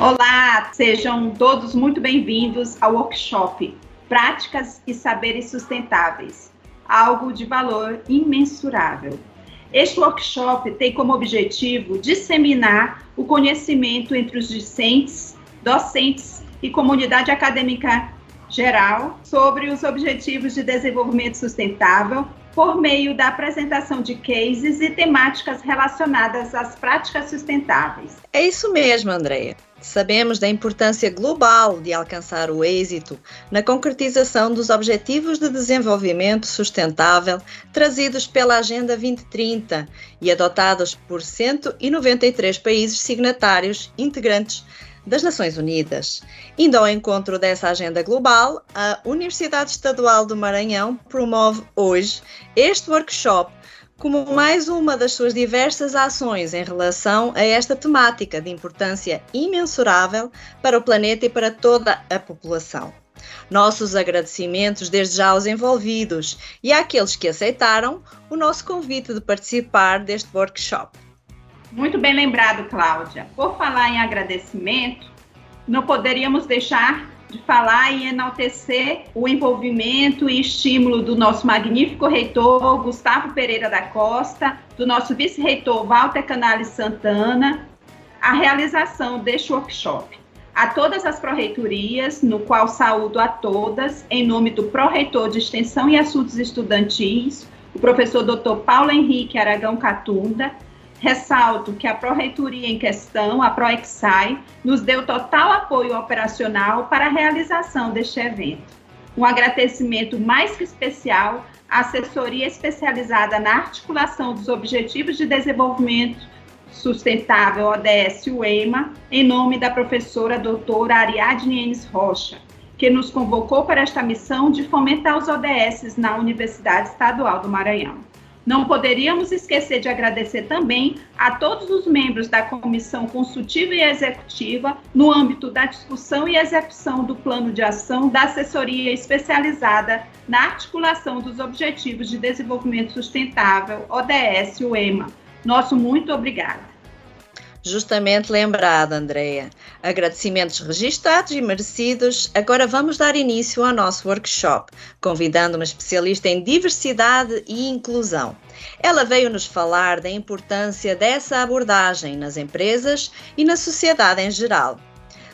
[0.00, 3.76] Olá, sejam todos muito bem-vindos ao workshop
[4.08, 6.52] Práticas e Saberes Sustentáveis,
[6.88, 9.18] algo de valor imensurável.
[9.72, 18.12] Este workshop tem como objetivo disseminar o conhecimento entre os discentes, docentes e comunidade acadêmica
[18.48, 22.24] geral sobre os Objetivos de Desenvolvimento Sustentável
[22.54, 28.16] por meio da apresentação de cases e temáticas relacionadas às práticas sustentáveis.
[28.32, 29.56] É isso mesmo, Andreia.
[29.80, 33.18] Sabemos da importância global de alcançar o êxito
[33.50, 37.40] na concretização dos Objetivos de Desenvolvimento Sustentável
[37.72, 39.88] trazidos pela Agenda 2030
[40.20, 44.64] e adotados por 193 países signatários integrantes
[45.06, 46.22] das Nações Unidas.
[46.58, 52.20] Indo ao encontro dessa agenda global, a Universidade Estadual do Maranhão promove hoje
[52.54, 53.57] este workshop
[53.98, 60.30] como mais uma das suas diversas ações em relação a esta temática de importância imensurável
[60.62, 62.92] para o planeta e para toda a população.
[63.50, 68.00] Nossos agradecimentos desde já aos envolvidos e àqueles que aceitaram
[68.30, 70.96] o nosso convite de participar deste workshop.
[71.72, 73.26] Muito bem lembrado, Cláudia.
[73.34, 75.10] Por falar em agradecimento,
[75.66, 82.82] não poderíamos deixar de falar e enaltecer o envolvimento e estímulo do nosso magnífico reitor
[82.82, 87.68] Gustavo Pereira da Costa, do nosso vice-reitor Walter Canales Santana,
[88.20, 90.18] a realização deste workshop.
[90.54, 95.88] A todas as pró-reitorias, no qual saúdo a todas, em nome do pró-reitor de Extensão
[95.88, 98.56] e Assuntos Estudantis, o professor Dr.
[98.64, 100.50] Paulo Henrique Aragão Catunda,
[101.00, 107.10] Ressalto que a Pró-Reitoria em questão, a ProExai, nos deu total apoio operacional para a
[107.10, 108.76] realização deste evento.
[109.16, 116.26] Um agradecimento mais que especial à assessoria especializada na articulação dos Objetivos de Desenvolvimento
[116.70, 122.38] Sustentável, ODS UEMA, em nome da professora doutora Ariadne Enes Rocha,
[122.76, 128.07] que nos convocou para esta missão de fomentar os ODS na Universidade Estadual do Maranhão.
[128.48, 134.78] Não poderíamos esquecer de agradecer também a todos os membros da Comissão Consultiva e Executiva
[134.94, 141.20] no âmbito da discussão e execução do Plano de Ação da Assessoria Especializada na Articulação
[141.20, 145.08] dos Objetivos de Desenvolvimento Sustentável, ODS, o EMA.
[145.44, 146.67] Nosso muito obrigada.
[147.62, 149.50] Justamente lembrada, Andreia.
[149.82, 152.30] Agradecimentos registados e merecidos.
[152.32, 158.36] Agora vamos dar início ao nosso workshop, convidando uma especialista em diversidade e inclusão.
[158.80, 164.78] Ela veio nos falar da importância dessa abordagem nas empresas e na sociedade em geral.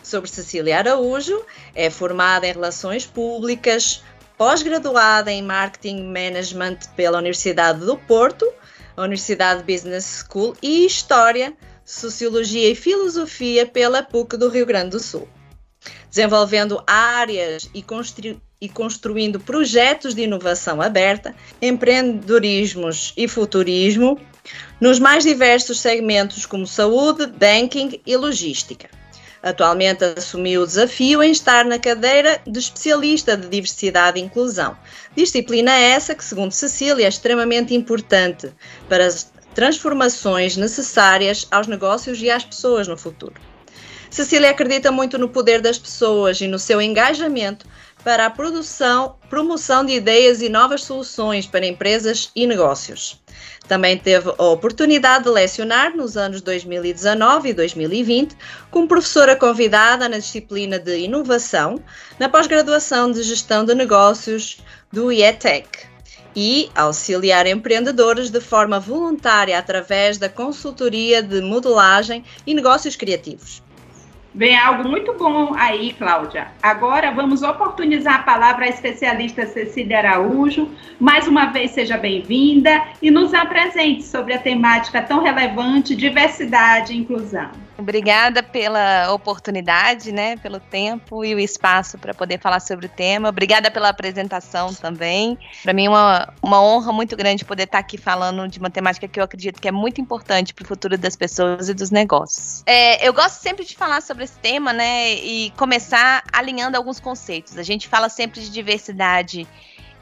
[0.02, 4.02] Sobre Cecília Araújo, é formada em Relações Públicas,
[4.36, 8.50] pós-graduada em Marketing Management pela Universidade do Porto,
[8.96, 11.54] Universidade Business School e História
[11.84, 15.28] Sociologia e Filosofia pela PUC do Rio Grande do Sul,
[16.08, 24.18] desenvolvendo áreas e, constru e construindo projetos de inovação aberta, empreendedorismos e futurismo
[24.80, 28.88] nos mais diversos segmentos como saúde, banking e logística.
[29.42, 34.74] Atualmente assumiu o desafio em estar na cadeira de especialista de diversidade e inclusão.
[35.14, 38.50] Disciplina essa que, segundo Cecília, é extremamente importante
[38.88, 39.06] para
[39.54, 43.34] transformações necessárias aos negócios e às pessoas no futuro.
[44.10, 47.66] Cecília acredita muito no poder das pessoas e no seu engajamento
[48.04, 53.20] para a produção, promoção de ideias e novas soluções para empresas e negócios.
[53.66, 58.36] Também teve a oportunidade de lecionar nos anos 2019 e 2020
[58.70, 61.82] como professora convidada na disciplina de inovação
[62.18, 64.58] na pós-graduação de gestão de negócios
[64.92, 65.93] do IETEC
[66.34, 73.62] e auxiliar empreendedores de forma voluntária através da consultoria de modelagem e negócios criativos.
[74.36, 76.48] Vem algo muito bom aí, Cláudia.
[76.60, 80.68] Agora vamos oportunizar a palavra à especialista Cecília Araújo.
[80.98, 86.96] Mais uma vez, seja bem-vinda e nos apresente sobre a temática tão relevante, diversidade e
[86.96, 87.48] inclusão.
[87.76, 93.28] Obrigada pela oportunidade, né, pelo tempo e o espaço para poder falar sobre o tema.
[93.28, 95.38] Obrigada pela apresentação também.
[95.62, 99.08] Para mim é uma, uma honra muito grande poder estar aqui falando de uma temática
[99.08, 102.62] que eu acredito que é muito importante para o futuro das pessoas e dos negócios.
[102.66, 107.58] É, eu gosto sempre de falar sobre esse tema, né, e começar alinhando alguns conceitos.
[107.58, 109.46] A gente fala sempre de diversidade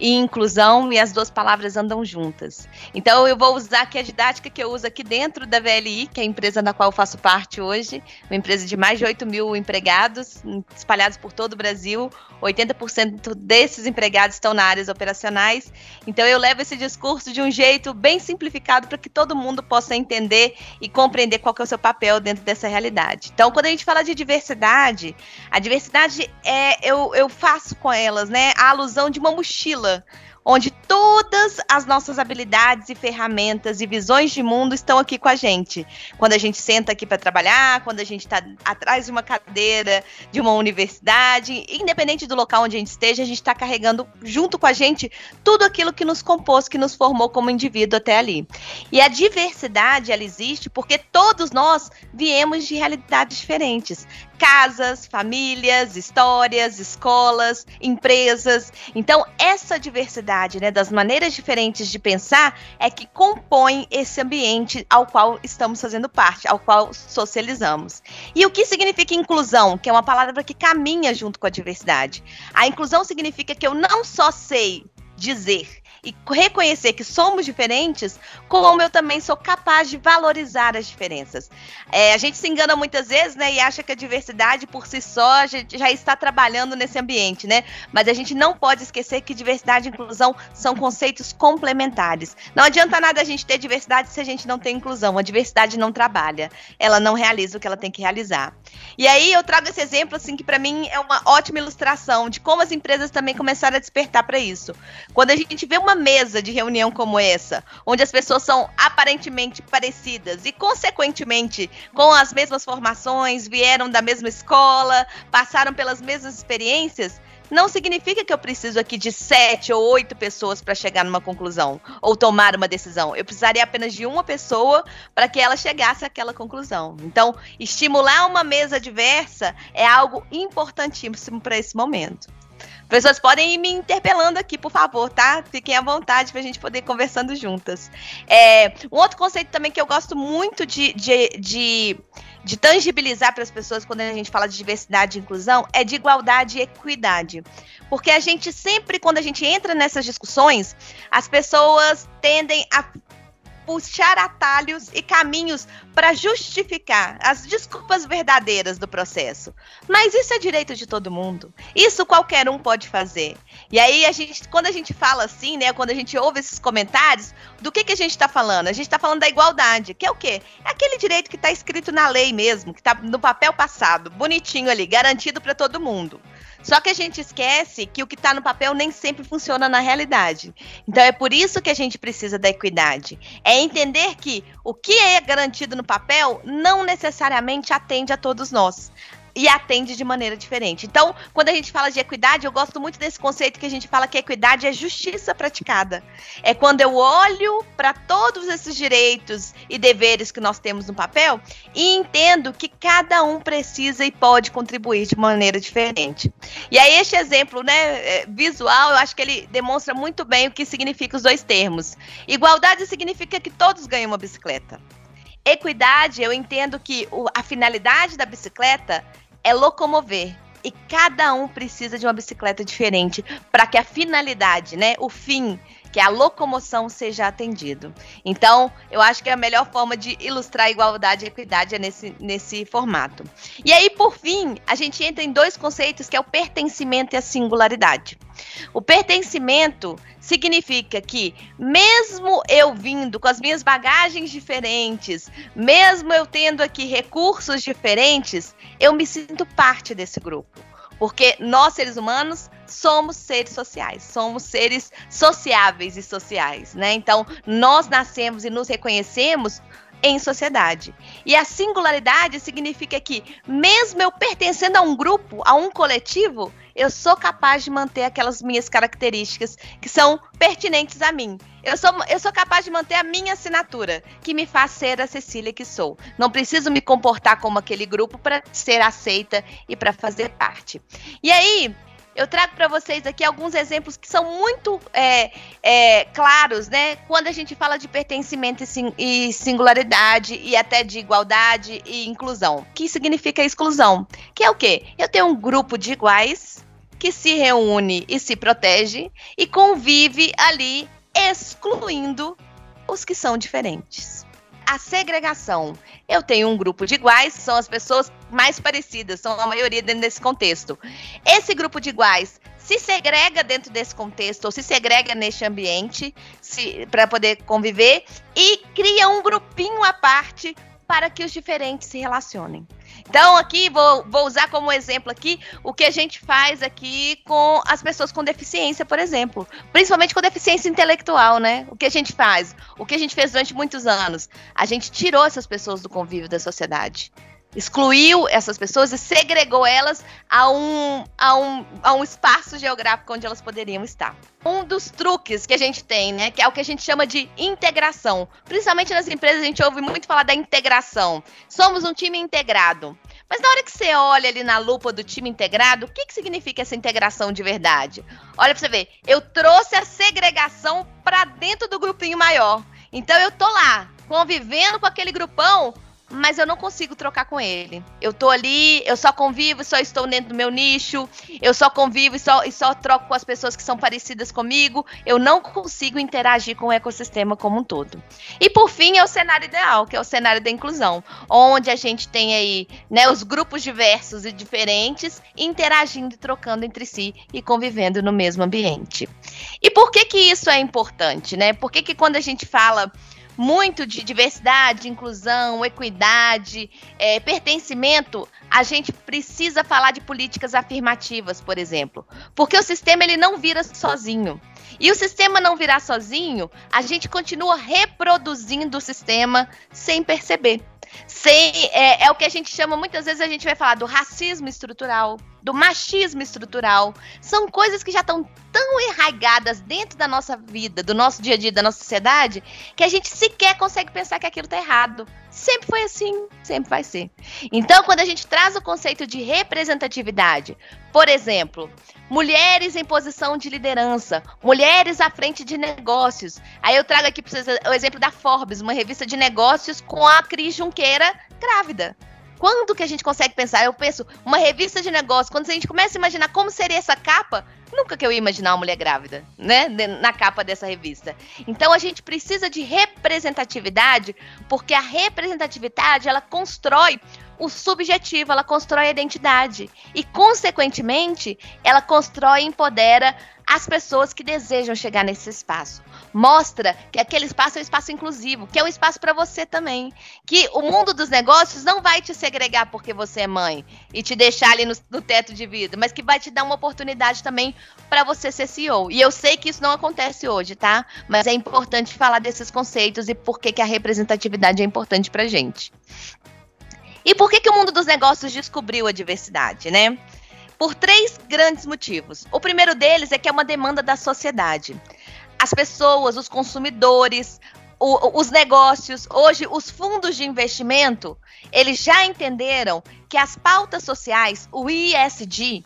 [0.03, 2.69] e inclusão, e as duas palavras andam juntas.
[2.93, 6.21] Então, eu vou usar aqui a didática que eu uso aqui dentro da VLI, que
[6.21, 9.25] é a empresa na qual eu faço parte hoje, uma empresa de mais de 8
[9.25, 10.43] mil empregados,
[10.75, 12.11] espalhados por todo o Brasil.
[12.43, 15.73] 80% desses empregados estão na áreas operacionais.
[16.05, 19.95] Então, eu levo esse discurso de um jeito bem simplificado para que todo mundo possa
[19.95, 23.31] entender e compreender qual é o seu papel dentro dessa realidade.
[23.33, 25.15] Então, quando a gente fala de diversidade,
[25.49, 29.92] a diversidade é eu, eu faço com elas, né, a alusão de uma mochila
[30.45, 35.37] onde todas as nossas habilidades e ferramentas e visões de mundo estão aqui com a
[35.37, 35.87] gente.
[36.19, 40.03] Quando a gente senta aqui para trabalhar, quando a gente está atrás de uma cadeira
[40.31, 44.59] de uma universidade, independente do local onde a gente esteja, a gente está carregando junto
[44.59, 45.11] com a gente
[45.45, 48.47] tudo aquilo que nos compôs, que nos formou como indivíduo até ali.
[48.91, 54.07] E a diversidade, ela existe porque todos nós viemos de realidades diferentes
[54.43, 58.73] casas, famílias, histórias, escolas, empresas.
[58.93, 65.07] Então, essa diversidade, né, das maneiras diferentes de pensar é que compõe esse ambiente ao
[65.07, 68.03] qual estamos fazendo parte, ao qual socializamos.
[68.35, 72.25] E o que significa inclusão, que é uma palavra que caminha junto com a diversidade?
[72.53, 74.85] A inclusão significa que eu não só sei
[75.17, 78.19] dizer e reconhecer que somos diferentes,
[78.49, 81.49] como eu também sou capaz de valorizar as diferenças.
[81.93, 85.01] É, a gente se engana muitas vezes, né, e acha que a diversidade por si
[85.01, 87.63] só já está trabalhando nesse ambiente, né?
[87.93, 92.37] Mas a gente não pode esquecer que diversidade e inclusão são conceitos complementares.
[92.53, 95.17] Não adianta nada a gente ter diversidade se a gente não tem inclusão.
[95.17, 96.51] A diversidade não trabalha,
[96.81, 98.53] ela não realiza o que ela tem que realizar.
[98.99, 102.41] E aí eu trago esse exemplo assim que para mim é uma ótima ilustração de
[102.41, 104.75] como as empresas também começaram a despertar para isso.
[105.15, 108.69] Quando a gente vê uma uma mesa de reunião como essa, onde as pessoas são
[108.79, 116.35] aparentemente parecidas e, consequentemente, com as mesmas formações, vieram da mesma escola, passaram pelas mesmas
[116.35, 121.21] experiências, não significa que eu preciso aqui de sete ou oito pessoas para chegar numa
[121.21, 123.15] conclusão ou tomar uma decisão.
[123.15, 124.83] Eu precisaria apenas de uma pessoa
[125.15, 126.97] para que ela chegasse àquela conclusão.
[127.03, 132.29] Então, estimular uma mesa diversa é algo importantíssimo para esse momento.
[132.93, 135.43] Pessoas podem ir me interpelando aqui, por favor, tá?
[135.51, 137.91] Fiquem à vontade para a gente poder ir conversando juntas.
[138.27, 141.97] É, um outro conceito também que eu gosto muito de, de, de,
[142.45, 145.95] de tangibilizar para as pessoas quando a gente fala de diversidade e inclusão é de
[145.95, 147.43] igualdade e equidade.
[147.89, 150.77] Porque a gente sempre, quando a gente entra nessas discussões,
[151.11, 152.83] as pessoas tendem a
[153.67, 159.55] puxar atalhos e caminhos para justificar as desculpas verdadeiras do processo.
[159.89, 161.53] Mas isso é direito de todo mundo.
[161.75, 163.37] Isso qualquer um pode fazer.
[163.71, 166.59] E aí a gente, quando a gente fala assim, né, quando a gente ouve esses
[166.59, 168.69] comentários, do que que a gente está falando?
[168.69, 170.43] A gente está falando da igualdade, que é o quê?
[170.65, 174.71] É aquele direito que está escrito na lei mesmo, que está no papel passado, bonitinho
[174.71, 176.21] ali, garantido para todo mundo.
[176.63, 179.81] Só que a gente esquece que o que está no papel nem sempre funciona na
[179.81, 180.55] realidade.
[180.87, 183.19] Então é por isso que a gente precisa da equidade.
[183.45, 188.91] É entender que o que é garantido no papel não necessariamente atende a todos nós
[189.35, 190.87] e atende de maneira diferente.
[190.87, 193.89] Então, quando a gente fala de equidade, eu gosto muito desse conceito que a gente
[193.89, 196.03] fala que equidade é justiça praticada.
[196.43, 201.41] É quando eu olho para todos esses direitos e deveres que nós temos no papel
[201.75, 206.33] e entendo que cada um precisa e pode contribuir de maneira diferente.
[206.71, 210.51] E aí este exemplo, né, é, visual, eu acho que ele demonstra muito bem o
[210.51, 211.97] que significa os dois termos.
[212.29, 214.81] Igualdade significa que todos ganham uma bicicleta.
[215.45, 219.05] Equidade, eu entendo que a finalidade da bicicleta
[219.45, 220.37] é locomover.
[220.65, 225.59] E cada um precisa de uma bicicleta diferente para que a finalidade, né, o fim,
[225.93, 227.95] que a locomoção seja atendido.
[228.25, 232.65] Então, eu acho que a melhor forma de ilustrar igualdade e equidade é nesse, nesse
[232.65, 233.23] formato.
[233.65, 237.19] E aí, por fim, a gente entra em dois conceitos que é o pertencimento e
[237.19, 238.19] a singularidade.
[238.73, 246.63] O pertencimento significa que, mesmo eu vindo com as minhas bagagens diferentes, mesmo eu tendo
[246.63, 250.72] aqui recursos diferentes, eu me sinto parte desse grupo.
[251.03, 256.93] Porque nós, seres humanos, somos seres sociais, somos seres sociáveis e sociais, né?
[256.93, 259.61] Então, nós nascemos e nos reconhecemos
[260.01, 260.95] em sociedade.
[261.27, 266.91] E a singularidade significa que, mesmo eu pertencendo a um grupo, a um coletivo, eu
[266.91, 271.39] sou capaz de manter aquelas minhas características que são pertinentes a mim.
[271.63, 275.07] Eu sou, eu sou capaz de manter a minha assinatura, que me faz ser a
[275.07, 275.97] Cecília que sou.
[276.19, 280.81] Não preciso me comportar como aquele grupo para ser aceita e para fazer parte.
[281.23, 281.75] E aí,
[282.15, 285.31] eu trago para vocês aqui alguns exemplos que são muito é,
[285.63, 286.97] é, claros, né?
[287.09, 288.65] Quando a gente fala de pertencimento
[288.99, 292.59] e singularidade e até de igualdade e inclusão.
[292.59, 294.07] O que significa exclusão?
[294.35, 294.85] Que é o quê?
[294.99, 296.65] Eu tenho um grupo de iguais
[296.99, 302.37] que se reúne e se protege e convive ali, excluindo
[302.87, 304.25] os que são diferentes.
[304.73, 305.75] A segregação.
[306.09, 310.01] Eu tenho um grupo de iguais, são as pessoas mais parecidas, são a maioria dentro
[310.01, 310.79] desse contexto.
[311.27, 316.15] Esse grupo de iguais se segrega dentro desse contexto, ou se segrega neste ambiente
[316.91, 318.03] para poder conviver
[318.35, 320.57] e cria um grupinho à parte
[320.93, 322.69] para que os diferentes se relacionem.
[323.09, 327.63] Então, aqui vou, vou usar como exemplo aqui o que a gente faz aqui com
[327.67, 329.49] as pessoas com deficiência, por exemplo.
[329.73, 331.67] Principalmente com deficiência intelectual, né?
[331.71, 332.55] O que a gente faz?
[332.79, 334.29] O que a gente fez durante muitos anos?
[334.55, 337.11] A gente tirou essas pessoas do convívio da sociedade
[337.55, 343.27] excluiu essas pessoas e segregou elas a um, a, um, a um espaço geográfico onde
[343.27, 344.17] elas poderiam estar.
[344.45, 347.07] Um dos truques que a gente tem, né, que é o que a gente chama
[347.07, 348.27] de integração.
[348.45, 351.23] Principalmente nas empresas a gente ouve muito falar da integração.
[351.49, 352.99] Somos um time integrado.
[353.29, 356.15] Mas na hora que você olha ali na lupa do time integrado, o que, que
[356.15, 358.05] significa essa integração de verdade?
[358.37, 362.63] Olha para você ver, eu trouxe a segregação para dentro do grupinho maior.
[362.93, 365.73] Então eu tô lá, convivendo com aquele grupão,
[366.13, 367.83] mas eu não consigo trocar com ele.
[368.01, 371.09] Eu tô ali, eu só convivo, só estou dentro do meu nicho,
[371.41, 374.87] eu só convivo e só, e só troco com as pessoas que são parecidas comigo,
[375.07, 378.03] eu não consigo interagir com o ecossistema como um todo.
[378.41, 381.77] E por fim, é o cenário ideal, que é o cenário da inclusão, onde a
[381.77, 387.41] gente tem aí né, os grupos diversos e diferentes interagindo e trocando entre si e
[387.41, 389.09] convivendo no mesmo ambiente.
[389.63, 391.53] E por que que isso é importante, né?
[391.53, 392.93] Por que que quando a gente fala
[393.37, 401.59] muito de diversidade, inclusão, equidade, é, pertencimento, a gente precisa falar de políticas afirmativas, por
[401.59, 404.41] exemplo, porque o sistema ele não vira sozinho.
[404.81, 410.61] E o sistema não virar sozinho, a gente continua reproduzindo o sistema sem perceber.
[411.07, 413.87] Sem, é, é, o que a gente chama, muitas vezes a gente vai falar do
[413.87, 416.95] racismo estrutural, do machismo estrutural.
[417.21, 421.37] São coisas que já estão tão enraigadas dentro da nossa vida, do nosso dia a
[421.37, 422.43] dia, da nossa sociedade,
[422.77, 425.07] que a gente sequer consegue pensar que aquilo está errado.
[425.31, 427.11] Sempre foi assim, sempre vai ser.
[427.51, 430.57] Então, quando a gente traz o conceito de representatividade,
[430.93, 431.71] por exemplo,
[432.11, 436.39] mulheres em posição de liderança, mulheres à frente de negócios.
[436.63, 440.07] Aí eu trago aqui para vocês o exemplo da Forbes, uma revista de negócios com
[440.07, 441.97] a Cris Junqueira grávida.
[442.43, 443.65] Quando que a gente consegue pensar?
[443.65, 446.97] Eu penso, uma revista de negócios, quando a gente começa a imaginar como seria essa
[446.97, 449.69] capa, nunca que eu ia imaginar uma mulher grávida, né?
[450.01, 451.15] Na capa dessa revista.
[451.47, 454.17] Então a gente precisa de representatividade,
[454.49, 457.01] porque a representatividade ela constrói
[457.39, 459.71] o subjetivo, ela constrói a identidade.
[459.95, 465.81] E, consequentemente, ela constrói e empodera as pessoas que desejam chegar nesse espaço.
[466.13, 469.93] Mostra que aquele espaço é um espaço inclusivo, que é um espaço para você também.
[470.27, 474.15] Que o mundo dos negócios não vai te segregar porque você é mãe e te
[474.15, 477.55] deixar ali no, no teto de vida, mas que vai te dar uma oportunidade também
[477.89, 478.91] para você ser CEO.
[478.91, 480.85] E eu sei que isso não acontece hoje, tá?
[481.09, 485.27] Mas é importante falar desses conceitos e por que, que a representatividade é importante para
[485.27, 485.73] gente.
[487.05, 489.99] E por que, que o mundo dos negócios descobriu a diversidade, né?
[490.57, 492.25] Por três grandes motivos.
[492.31, 494.81] O primeiro deles é que é uma demanda da sociedade.
[495.43, 497.41] As pessoas, os consumidores,
[497.77, 501.19] o, os negócios, hoje os fundos de investimento,
[501.51, 505.65] eles já entenderam que as pautas sociais, o ISD,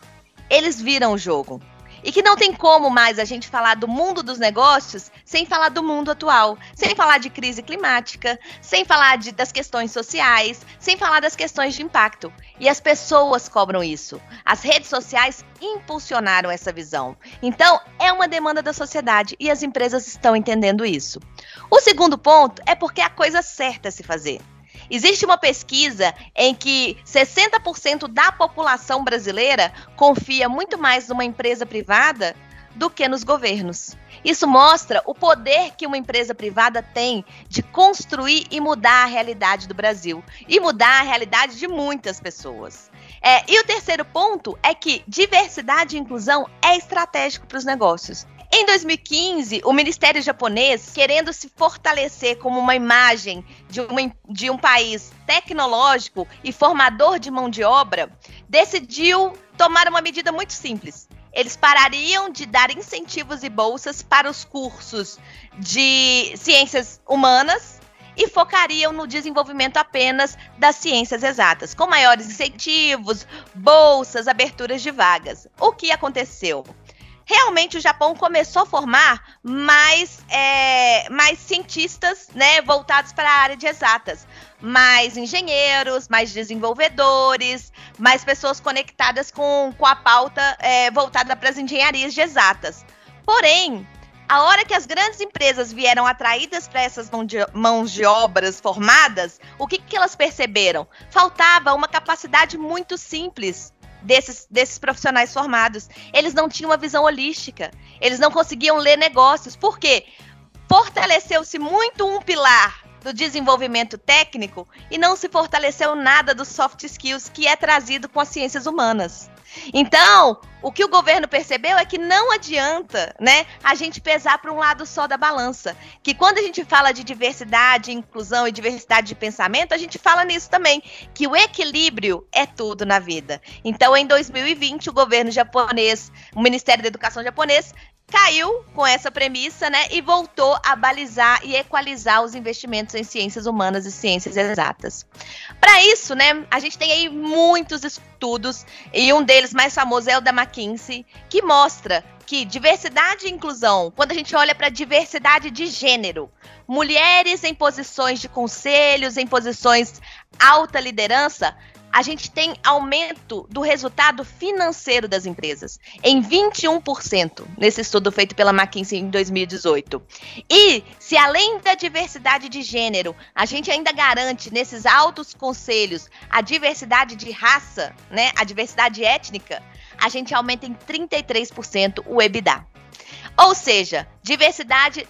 [0.49, 1.61] eles viram o jogo.
[2.07, 5.67] E que não tem como mais a gente falar do mundo dos negócios sem falar
[5.67, 10.95] do mundo atual, sem falar de crise climática, sem falar de, das questões sociais, sem
[10.95, 12.31] falar das questões de impacto.
[12.61, 14.21] E as pessoas cobram isso.
[14.45, 17.17] As redes sociais impulsionaram essa visão.
[17.41, 21.19] Então, é uma demanda da sociedade e as empresas estão entendendo isso.
[21.69, 24.39] O segundo ponto é porque é a coisa certa a se fazer.
[24.89, 32.35] Existe uma pesquisa em que 60% da população brasileira confia muito mais numa empresa privada
[32.75, 33.97] do que nos governos.
[34.23, 39.67] Isso mostra o poder que uma empresa privada tem de construir e mudar a realidade
[39.67, 42.91] do Brasil e mudar a realidade de muitas pessoas.
[43.21, 48.27] É, e o terceiro ponto é que diversidade e inclusão é estratégico para os negócios.
[48.51, 54.57] Em 2015, o Ministério japonês, querendo se fortalecer como uma imagem de, uma, de um
[54.57, 58.09] país tecnológico e formador de mão de obra,
[58.47, 61.09] decidiu tomar uma medida muito simples.
[61.33, 65.19] Eles parariam de dar incentivos e bolsas para os cursos
[65.59, 67.79] de ciências humanas
[68.15, 75.47] e focariam no desenvolvimento apenas das ciências exatas, com maiores incentivos, bolsas, aberturas de vagas.
[75.59, 76.65] O que aconteceu?
[77.27, 83.57] Realmente o Japão começou a formar mais, é, mais cientistas, né, voltados para a área
[83.57, 84.25] de exatas.
[84.61, 91.57] Mais engenheiros, mais desenvolvedores, mais pessoas conectadas com, com a pauta é, voltada para as
[91.57, 92.85] engenharias de exatas.
[93.25, 93.85] Porém,
[94.29, 98.59] a hora que as grandes empresas vieram atraídas para essas mão de, mãos de obras
[98.59, 100.87] formadas, o que, que elas perceberam?
[101.09, 105.89] Faltava uma capacidade muito simples desses, desses profissionais formados.
[106.13, 107.71] Eles não tinham uma visão holística.
[107.99, 109.55] Eles não conseguiam ler negócios.
[109.55, 110.05] Por quê?
[110.69, 117.29] Fortaleceu-se muito um pilar do desenvolvimento técnico e não se fortaleceu nada dos soft skills
[117.29, 119.29] que é trazido com as ciências humanas.
[119.73, 124.51] Então, o que o governo percebeu é que não adianta, né, a gente pesar para
[124.51, 125.77] um lado só da balança.
[126.01, 130.23] Que quando a gente fala de diversidade, inclusão e diversidade de pensamento, a gente fala
[130.23, 130.81] nisso também,
[131.13, 133.41] que o equilíbrio é tudo na vida.
[133.63, 137.73] Então, em 2020, o governo japonês, o Ministério da Educação japonês
[138.09, 143.45] caiu com essa premissa, né, e voltou a balizar e equalizar os investimentos em ciências
[143.45, 145.05] humanas e ciências exatas.
[145.59, 150.17] Para isso, né, a gente tem aí muitos estudos e um deles mais famoso é
[150.17, 155.49] o da McKinsey, que mostra que diversidade e inclusão, quando a gente olha para diversidade
[155.49, 156.29] de gênero,
[156.67, 160.01] mulheres em posições de conselhos, em posições
[160.37, 161.55] alta liderança,
[161.91, 168.51] a gente tem aumento do resultado financeiro das empresas em 21% nesse estudo feito pela
[168.51, 170.01] McKinsey em 2018.
[170.49, 176.41] E se além da diversidade de gênero, a gente ainda garante nesses altos conselhos a
[176.41, 179.63] diversidade de raça, né, a diversidade étnica,
[179.97, 182.65] a gente aumenta em 33% o EBITDA.
[183.37, 185.07] Ou seja, diversidade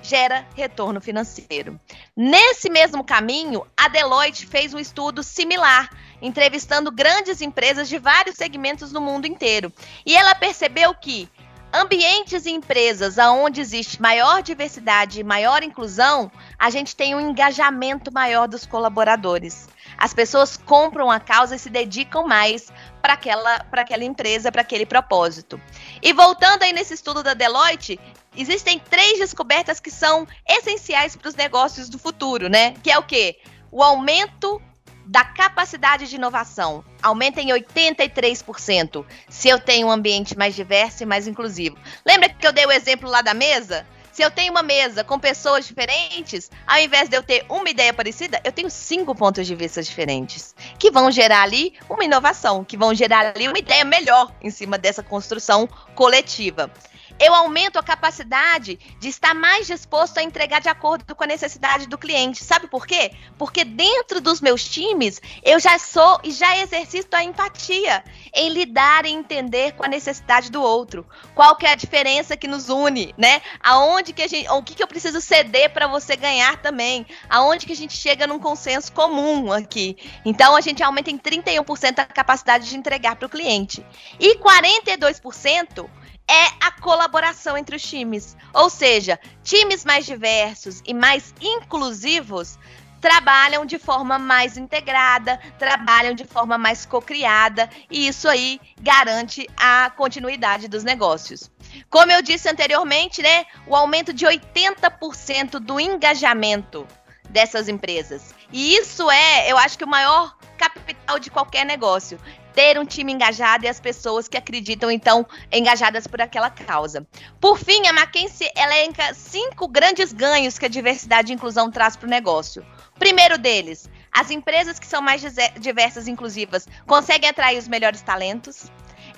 [0.00, 1.78] gera retorno financeiro.
[2.16, 8.92] Nesse mesmo caminho, a Deloitte fez um estudo similar entrevistando grandes empresas de vários segmentos
[8.92, 9.72] no mundo inteiro.
[10.04, 11.28] E ela percebeu que
[11.72, 18.12] ambientes e empresas onde existe maior diversidade e maior inclusão, a gente tem um engajamento
[18.12, 19.68] maior dos colaboradores.
[19.96, 22.72] As pessoas compram a causa e se dedicam mais
[23.02, 25.60] para aquela, aquela empresa, para aquele propósito.
[26.02, 27.98] E voltando aí nesse estudo da Deloitte,
[28.36, 32.74] existem três descobertas que são essenciais para os negócios do futuro, né?
[32.82, 33.38] Que é o quê?
[33.70, 34.62] O aumento
[35.08, 41.06] da capacidade de inovação aumenta em 83% se eu tenho um ambiente mais diverso e
[41.06, 41.78] mais inclusivo.
[42.06, 43.86] Lembra que eu dei o exemplo lá da mesa?
[44.12, 47.94] Se eu tenho uma mesa com pessoas diferentes, ao invés de eu ter uma ideia
[47.94, 52.76] parecida, eu tenho cinco pontos de vista diferentes, que vão gerar ali uma inovação, que
[52.76, 56.70] vão gerar ali uma ideia melhor em cima dessa construção coletiva
[57.18, 61.86] eu aumento a capacidade de estar mais disposto a entregar de acordo com a necessidade
[61.86, 62.44] do cliente.
[62.44, 63.12] Sabe por quê?
[63.36, 68.04] Porque dentro dos meus times, eu já sou e já exercito a empatia
[68.34, 71.06] em lidar e entender com a necessidade do outro.
[71.34, 73.42] Qual que é a diferença que nos une, né?
[73.60, 77.06] Aonde que a gente, o que, que eu preciso ceder para você ganhar também?
[77.28, 79.96] Aonde que a gente chega num consenso comum aqui?
[80.24, 83.84] Então a gente aumenta em 31% a capacidade de entregar para o cliente.
[84.20, 85.88] E 42%
[86.28, 88.36] é a colaboração entre os times.
[88.52, 92.58] Ou seja, times mais diversos e mais inclusivos
[93.00, 99.90] trabalham de forma mais integrada, trabalham de forma mais cocriada, e isso aí garante a
[99.96, 101.50] continuidade dos negócios.
[101.88, 106.86] Como eu disse anteriormente, né, o aumento de 80% do engajamento
[107.28, 108.34] dessas empresas.
[108.52, 112.18] E isso é, eu acho que o maior capital de qualquer negócio
[112.58, 117.06] ter um time engajado e as pessoas que acreditam, então, engajadas por aquela causa.
[117.40, 122.08] Por fim, a Mackenzie elenca cinco grandes ganhos que a diversidade e inclusão traz para
[122.08, 122.66] o negócio.
[122.98, 125.22] Primeiro deles, as empresas que são mais
[125.60, 128.68] diversas e inclusivas conseguem atrair os melhores talentos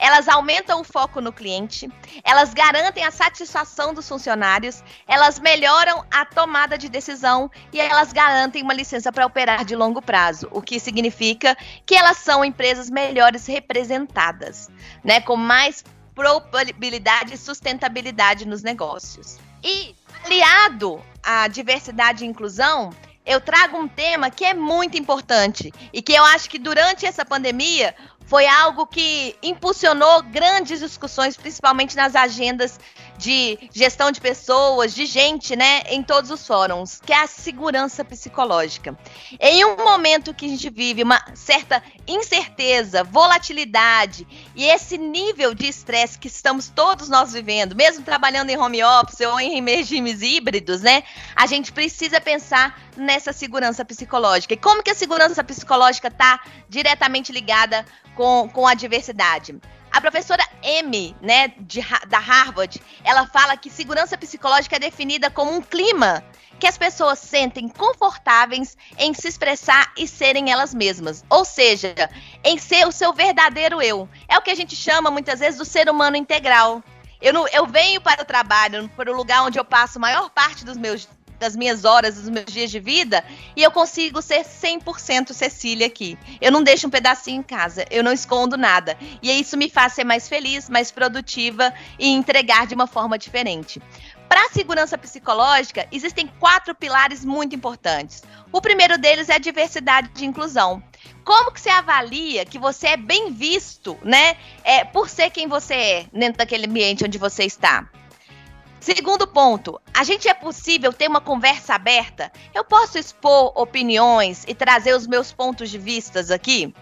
[0.01, 1.89] elas aumentam o foco no cliente,
[2.25, 8.63] elas garantem a satisfação dos funcionários, elas melhoram a tomada de decisão e elas garantem
[8.63, 13.47] uma licença para operar de longo prazo, o que significa que elas são empresas melhores
[13.47, 14.69] representadas,
[15.05, 15.85] né, com mais
[16.15, 19.39] probabilidade e sustentabilidade nos negócios.
[19.63, 22.91] E aliado à diversidade e inclusão,
[23.25, 27.25] eu trago um tema que é muito importante e que eu acho que durante essa
[27.25, 27.95] pandemia
[28.31, 32.79] foi algo que impulsionou grandes discussões, principalmente nas agendas
[33.21, 38.03] de gestão de pessoas, de gente, né, em todos os fóruns, que é a segurança
[38.03, 38.99] psicológica.
[39.39, 45.69] Em um momento que a gente vive uma certa incerteza, volatilidade e esse nível de
[45.69, 50.81] estresse que estamos todos nós vivendo, mesmo trabalhando em home office ou em regimes híbridos,
[50.81, 51.03] né,
[51.37, 54.55] a gente precisa pensar nessa segurança psicológica.
[54.55, 57.85] E como que a segurança psicológica está diretamente ligada
[58.17, 59.61] com, com a diversidade?
[59.91, 65.53] A professora M, né, de, da Harvard, ela fala que segurança psicológica é definida como
[65.53, 66.25] um clima
[66.61, 71.25] que as pessoas sentem confortáveis em se expressar e serem elas mesmas.
[71.29, 71.95] Ou seja,
[72.45, 74.09] em ser o seu verdadeiro eu.
[74.29, 76.83] É o que a gente chama muitas vezes do ser humano integral.
[77.21, 80.31] Eu, não, eu venho para o trabalho, para o lugar onde eu passo a maior
[80.31, 81.09] parte dos meus
[81.41, 83.25] das minhas horas, dos meus dias de vida,
[83.57, 86.19] e eu consigo ser 100% Cecília aqui.
[86.41, 88.97] Eu não deixo um pedacinho em casa, eu não escondo nada.
[89.23, 93.81] E isso me faz ser mais feliz, mais produtiva e entregar de uma forma diferente.
[94.29, 98.23] Para a segurança psicológica, existem quatro pilares muito importantes.
[98.53, 100.81] O primeiro deles é a diversidade e inclusão.
[101.25, 104.37] Como que você avalia que você é bem visto, né?
[104.63, 107.89] É, por ser quem você é dentro daquele ambiente onde você está?
[108.81, 112.33] Segundo ponto, a gente é possível ter uma conversa aberta?
[112.55, 116.75] Eu posso expor opiniões e trazer os meus pontos de vistas aqui?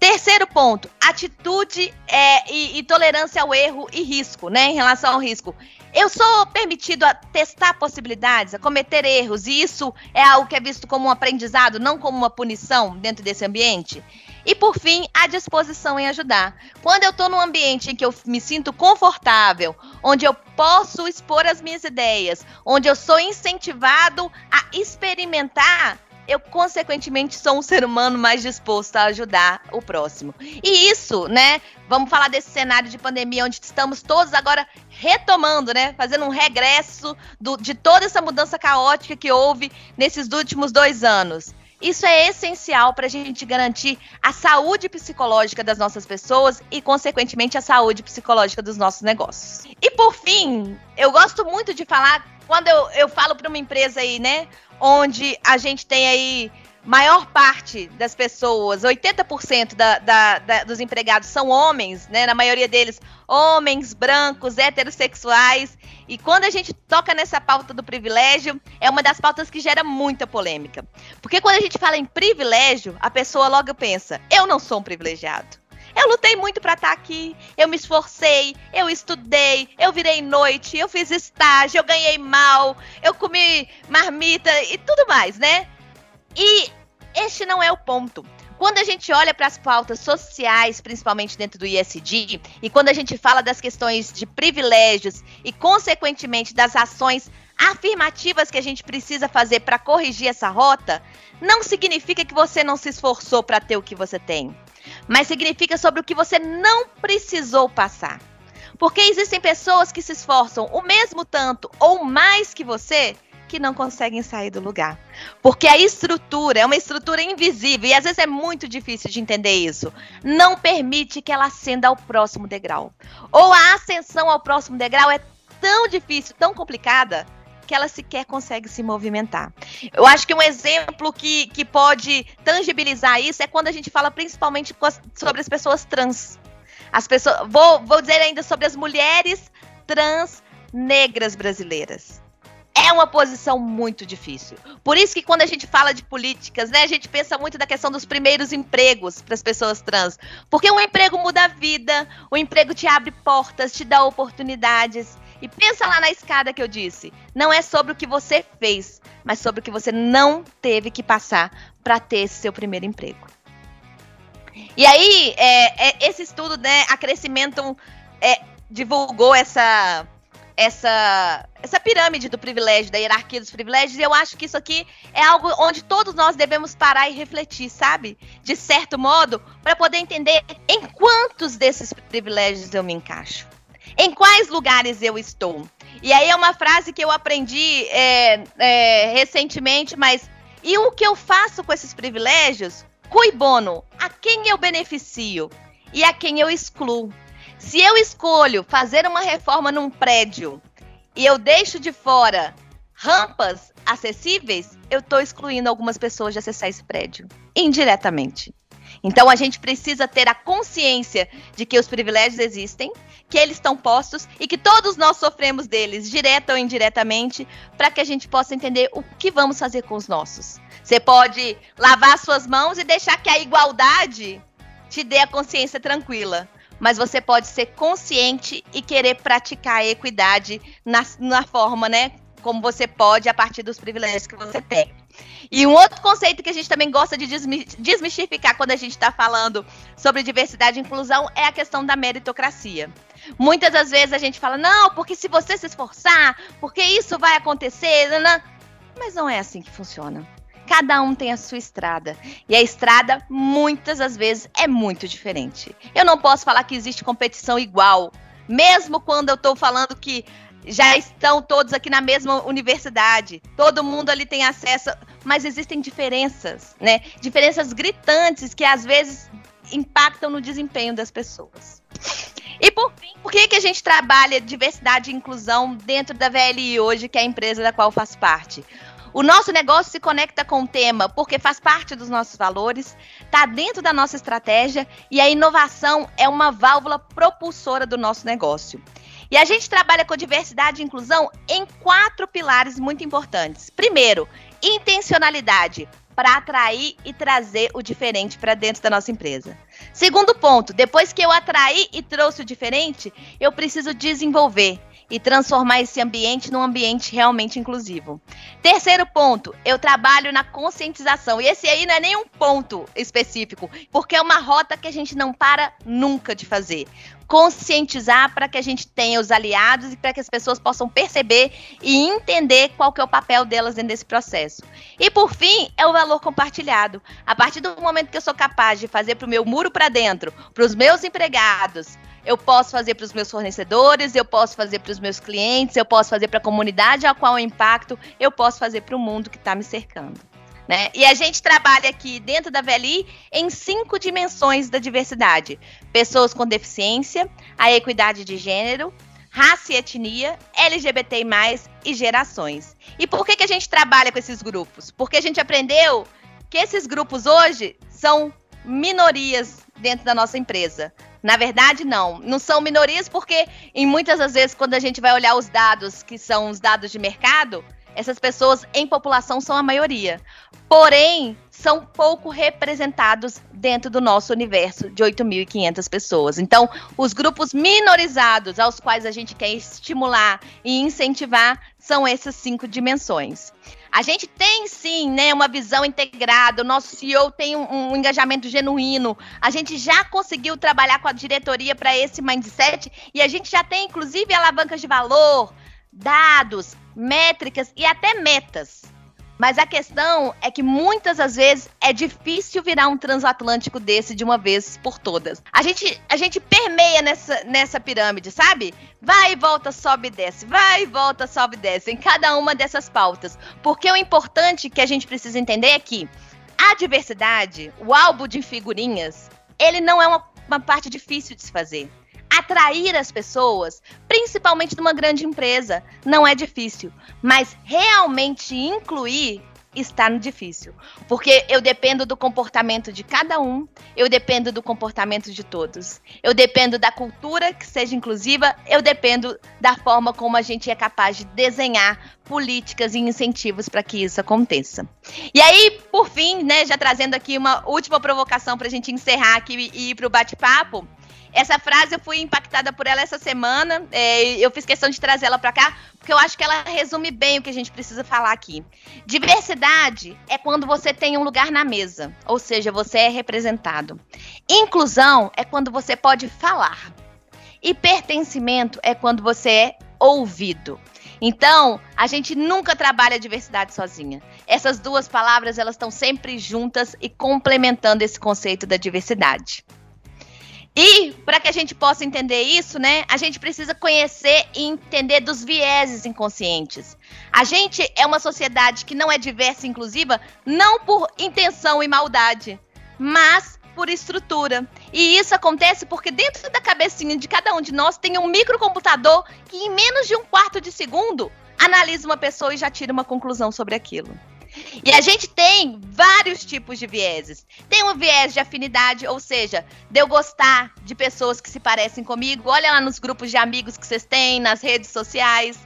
[0.00, 4.70] Terceiro ponto, atitude é, e, e, tolerância ao erro e risco, né?
[4.70, 5.54] Em relação ao risco.
[5.92, 10.60] Eu sou permitido a testar possibilidades, a cometer erros, e isso é algo que é
[10.60, 14.02] visto como um aprendizado, não como uma punição dentro desse ambiente?
[14.46, 16.56] E por fim, a disposição em ajudar.
[16.80, 21.44] Quando eu estou num ambiente em que eu me sinto confortável, onde eu posso expor
[21.44, 28.18] as minhas ideias, onde eu sou incentivado a experimentar, eu consequentemente sou um ser humano
[28.18, 30.32] mais disposto a ajudar o próximo.
[30.40, 31.60] E isso, né?
[31.88, 35.92] Vamos falar desse cenário de pandemia onde estamos todos agora retomando, né?
[35.94, 41.54] Fazendo um regresso do, de toda essa mudança caótica que houve nesses últimos dois anos.
[41.80, 47.58] Isso é essencial para a gente garantir a saúde psicológica das nossas pessoas e, consequentemente,
[47.58, 49.64] a saúde psicológica dos nossos negócios.
[49.80, 54.00] E, por fim, eu gosto muito de falar, quando eu, eu falo para uma empresa
[54.00, 54.48] aí, né,
[54.80, 56.52] onde a gente tem aí
[56.86, 62.26] maior parte das pessoas, 80% da, da, da, dos empregados são homens, né?
[62.26, 65.76] Na maioria deles, homens, brancos, heterossexuais.
[66.08, 69.82] E quando a gente toca nessa pauta do privilégio, é uma das pautas que gera
[69.82, 70.86] muita polêmica.
[71.20, 74.82] Porque quando a gente fala em privilégio, a pessoa logo pensa: eu não sou um
[74.82, 75.66] privilegiado.
[75.96, 80.76] Eu lutei muito para estar tá aqui, eu me esforcei, eu estudei, eu virei noite,
[80.76, 85.66] eu fiz estágio, eu ganhei mal, eu comi marmita e tudo mais, né?
[86.36, 86.70] E
[87.14, 88.24] este não é o ponto.
[88.58, 92.92] Quando a gente olha para as pautas sociais, principalmente dentro do ISD, e quando a
[92.92, 99.28] gente fala das questões de privilégios e, consequentemente, das ações afirmativas que a gente precisa
[99.28, 101.02] fazer para corrigir essa rota,
[101.40, 104.56] não significa que você não se esforçou para ter o que você tem,
[105.06, 108.20] mas significa sobre o que você não precisou passar.
[108.78, 113.16] Porque existem pessoas que se esforçam o mesmo tanto ou mais que você
[113.46, 114.98] que não conseguem sair do lugar.
[115.42, 119.54] Porque a estrutura é uma estrutura invisível e às vezes é muito difícil de entender
[119.54, 119.92] isso.
[120.22, 122.92] Não permite que ela ascenda ao próximo degrau.
[123.30, 125.20] Ou a ascensão ao próximo degrau é
[125.60, 127.26] tão difícil, tão complicada,
[127.66, 129.52] que ela sequer consegue se movimentar.
[129.92, 134.10] Eu acho que um exemplo que, que pode tangibilizar isso é quando a gente fala
[134.10, 134.74] principalmente
[135.14, 136.38] sobre as pessoas trans.
[136.92, 139.50] As pessoas, vou, vou dizer ainda sobre as mulheres
[139.84, 142.24] trans negras brasileiras
[142.76, 144.58] é uma posição muito difícil.
[144.84, 147.66] Por isso que quando a gente fala de políticas, né, a gente pensa muito na
[147.66, 150.18] questão dos primeiros empregos para as pessoas trans.
[150.50, 155.16] Porque um emprego muda a vida, o emprego te abre portas, te dá oportunidades.
[155.40, 157.12] E pensa lá na escada que eu disse.
[157.34, 161.02] Não é sobre o que você fez, mas sobre o que você não teve que
[161.02, 161.50] passar
[161.82, 163.26] para ter esse seu primeiro emprego.
[164.76, 167.76] E aí, é, é, esse estudo, né, a Crescimento
[168.20, 170.06] é, divulgou essa
[170.56, 174.86] essa, essa pirâmide do privilégio, da hierarquia dos privilégios, e eu acho que isso aqui
[175.12, 178.16] é algo onde todos nós devemos parar e refletir, sabe?
[178.42, 183.46] De certo modo, para poder entender em quantos desses privilégios eu me encaixo.
[183.98, 185.68] Em quais lugares eu estou?
[186.02, 190.28] E aí é uma frase que eu aprendi é, é, recentemente, mas
[190.62, 192.84] e o que eu faço com esses privilégios?
[193.08, 195.50] Cui bono, a quem eu beneficio
[195.92, 197.12] e a quem eu excluo.
[197.66, 200.62] Se eu escolho fazer uma reforma num prédio
[201.16, 202.54] e eu deixo de fora
[202.94, 207.26] rampas acessíveis, eu estou excluindo algumas pessoas de acessar esse prédio,
[207.56, 208.54] indiretamente.
[209.02, 212.92] Então a gente precisa ter a consciência de que os privilégios existem,
[213.28, 218.00] que eles estão postos e que todos nós sofremos deles, direta ou indiretamente, para que
[218.00, 220.60] a gente possa entender o que vamos fazer com os nossos.
[220.84, 224.40] Você pode lavar suas mãos e deixar que a igualdade
[224.88, 230.60] te dê a consciência tranquila mas você pode ser consciente e querer praticar a equidade
[230.84, 232.12] na, na forma, né?
[232.42, 234.94] Como você pode a partir dos privilégios que você tem.
[235.50, 239.10] E um outro conceito que a gente também gosta de desmistificar quando a gente está
[239.10, 239.64] falando
[239.96, 242.90] sobre diversidade e inclusão é a questão da meritocracia.
[243.38, 247.36] Muitas das vezes a gente fala, não, porque se você se esforçar, porque isso vai
[247.36, 248.08] acontecer,
[248.98, 250.26] mas não é assim que funciona.
[250.66, 252.16] Cada um tem a sua estrada.
[252.48, 255.74] E a estrada, muitas das vezes, é muito diferente.
[255.94, 258.12] Eu não posso falar que existe competição igual.
[258.48, 260.24] Mesmo quando eu estou falando que
[260.66, 264.90] já estão todos aqui na mesma universidade, todo mundo ali tem acesso,
[265.24, 267.00] mas existem diferenças, né?
[267.20, 269.30] Diferenças gritantes que às vezes
[269.72, 271.82] impactam no desempenho das pessoas.
[272.60, 276.80] E por fim, por que, que a gente trabalha diversidade e inclusão dentro da VLI
[276.80, 278.64] hoje, que é a empresa da qual faz parte?
[279.16, 283.46] O nosso negócio se conecta com o tema porque faz parte dos nossos valores, está
[283.46, 288.78] dentro da nossa estratégia e a inovação é uma válvula propulsora do nosso negócio.
[289.30, 293.70] E a gente trabalha com diversidade e inclusão em quatro pilares muito importantes.
[293.70, 294.28] Primeiro,
[294.62, 299.56] intencionalidade para atrair e trazer o diferente para dentro da nossa empresa.
[299.94, 304.78] Segundo ponto, depois que eu atraí e trouxe o diferente, eu preciso desenvolver
[305.10, 308.20] e transformar esse ambiente num ambiente realmente inclusivo.
[308.60, 311.40] Terceiro ponto, eu trabalho na conscientização.
[311.40, 314.92] E esse aí não é nem um ponto específico, porque é uma rota que a
[314.92, 316.88] gente não para nunca de fazer.
[317.28, 321.52] Conscientizar para que a gente tenha os aliados e para que as pessoas possam perceber
[321.82, 324.62] e entender qual que é o papel delas dentro desse processo.
[324.98, 327.02] E por fim, é o valor compartilhado.
[327.26, 329.88] A partir do momento que eu sou capaz de fazer para o meu muro para
[329.88, 334.80] dentro, para os meus empregados, eu posso fazer para os meus fornecedores, eu posso fazer
[334.80, 338.32] para os meus clientes, eu posso fazer para a comunidade a qual eu impacto, eu
[338.32, 340.20] posso fazer para o mundo que está me cercando.
[340.68, 340.90] Né?
[340.92, 345.58] E a gente trabalha aqui dentro da VLI em cinco dimensões da diversidade:
[345.92, 348.92] pessoas com deficiência, a equidade de gênero,
[349.30, 351.24] raça e etnia, LGBT
[351.84, 352.76] e gerações.
[352.98, 354.90] E por que, que a gente trabalha com esses grupos?
[354.90, 356.04] Porque a gente aprendeu
[356.50, 358.32] que esses grupos hoje são
[358.64, 360.92] minorias dentro da nossa empresa.
[361.26, 362.20] Na verdade, não.
[362.20, 366.04] Não são minorias porque, em muitas das vezes, quando a gente vai olhar os dados,
[366.04, 367.64] que são os dados de mercado,
[367.96, 370.20] essas pessoas em população são a maioria.
[370.68, 376.38] Porém, são pouco representados dentro do nosso universo de 8.500 pessoas.
[376.38, 382.68] Então, os grupos minorizados aos quais a gente quer estimular e incentivar são essas cinco
[382.68, 383.52] dimensões.
[383.96, 386.60] A gente tem sim, né, uma visão integrada.
[386.60, 389.16] O nosso CEO tem um, um engajamento genuíno.
[389.40, 393.64] A gente já conseguiu trabalhar com a diretoria para esse mindset e a gente já
[393.64, 395.50] tem, inclusive, alavancas de valor,
[395.90, 398.82] dados, métricas e até metas.
[399.38, 404.24] Mas a questão é que muitas das vezes é difícil virar um transatlântico desse de
[404.24, 405.42] uma vez por todas.
[405.52, 408.72] A gente, a gente permeia nessa, nessa pirâmide, sabe?
[409.00, 410.46] Vai e volta, sobe e desce.
[410.46, 411.90] Vai e volta, sobe e desce.
[411.90, 413.38] Em cada uma dessas pautas.
[413.62, 416.08] Porque o importante que a gente precisa entender é que
[416.56, 421.52] a diversidade, o álbum de figurinhas, ele não é uma, uma parte difícil de se
[421.52, 421.90] fazer
[422.30, 429.42] atrair as pessoas, principalmente numa grande empresa, não é difícil, mas realmente incluir
[429.80, 430.74] está no difícil,
[431.06, 436.32] porque eu dependo do comportamento de cada um, eu dependo do comportamento de todos, eu
[436.32, 441.18] dependo da cultura que seja inclusiva, eu dependo da forma como a gente é capaz
[441.18, 444.88] de desenhar políticas e incentivos para que isso aconteça.
[445.32, 449.36] E aí, por fim, né, já trazendo aqui uma última provocação para a gente encerrar
[449.36, 450.86] aqui e ir para o bate-papo,
[451.36, 453.86] essa frase eu fui impactada por ela essa semana.
[453.92, 457.10] É, eu fiz questão de trazer ela para cá, porque eu acho que ela resume
[457.10, 458.64] bem o que a gente precisa falar aqui.
[459.04, 464.00] Diversidade é quando você tem um lugar na mesa, ou seja, você é representado.
[464.48, 466.90] Inclusão é quando você pode falar.
[467.62, 470.80] E pertencimento é quando você é ouvido.
[471.20, 474.22] Então, a gente nunca trabalha a diversidade sozinha.
[474.46, 479.64] Essas duas palavras, elas estão sempre juntas e complementando esse conceito da diversidade.
[480.76, 485.20] E para que a gente possa entender isso, né, a gente precisa conhecer e entender
[485.20, 486.98] dos vieses inconscientes.
[487.32, 491.88] A gente é uma sociedade que não é diversa e inclusiva não por intenção e
[491.88, 492.60] maldade,
[492.98, 494.68] mas por estrutura.
[494.92, 499.24] E isso acontece porque dentro da cabecinha de cada um de nós tem um microcomputador
[499.48, 503.04] que em menos de um quarto de segundo analisa uma pessoa e já tira uma
[503.04, 504.14] conclusão sobre aquilo.
[504.84, 507.46] E a gente tem vários tipos de vieses.
[507.68, 512.04] Tem um viés de afinidade, ou seja, de eu gostar de pessoas que se parecem
[512.04, 512.48] comigo.
[512.50, 515.58] Olha lá nos grupos de amigos que vocês têm, nas redes sociais.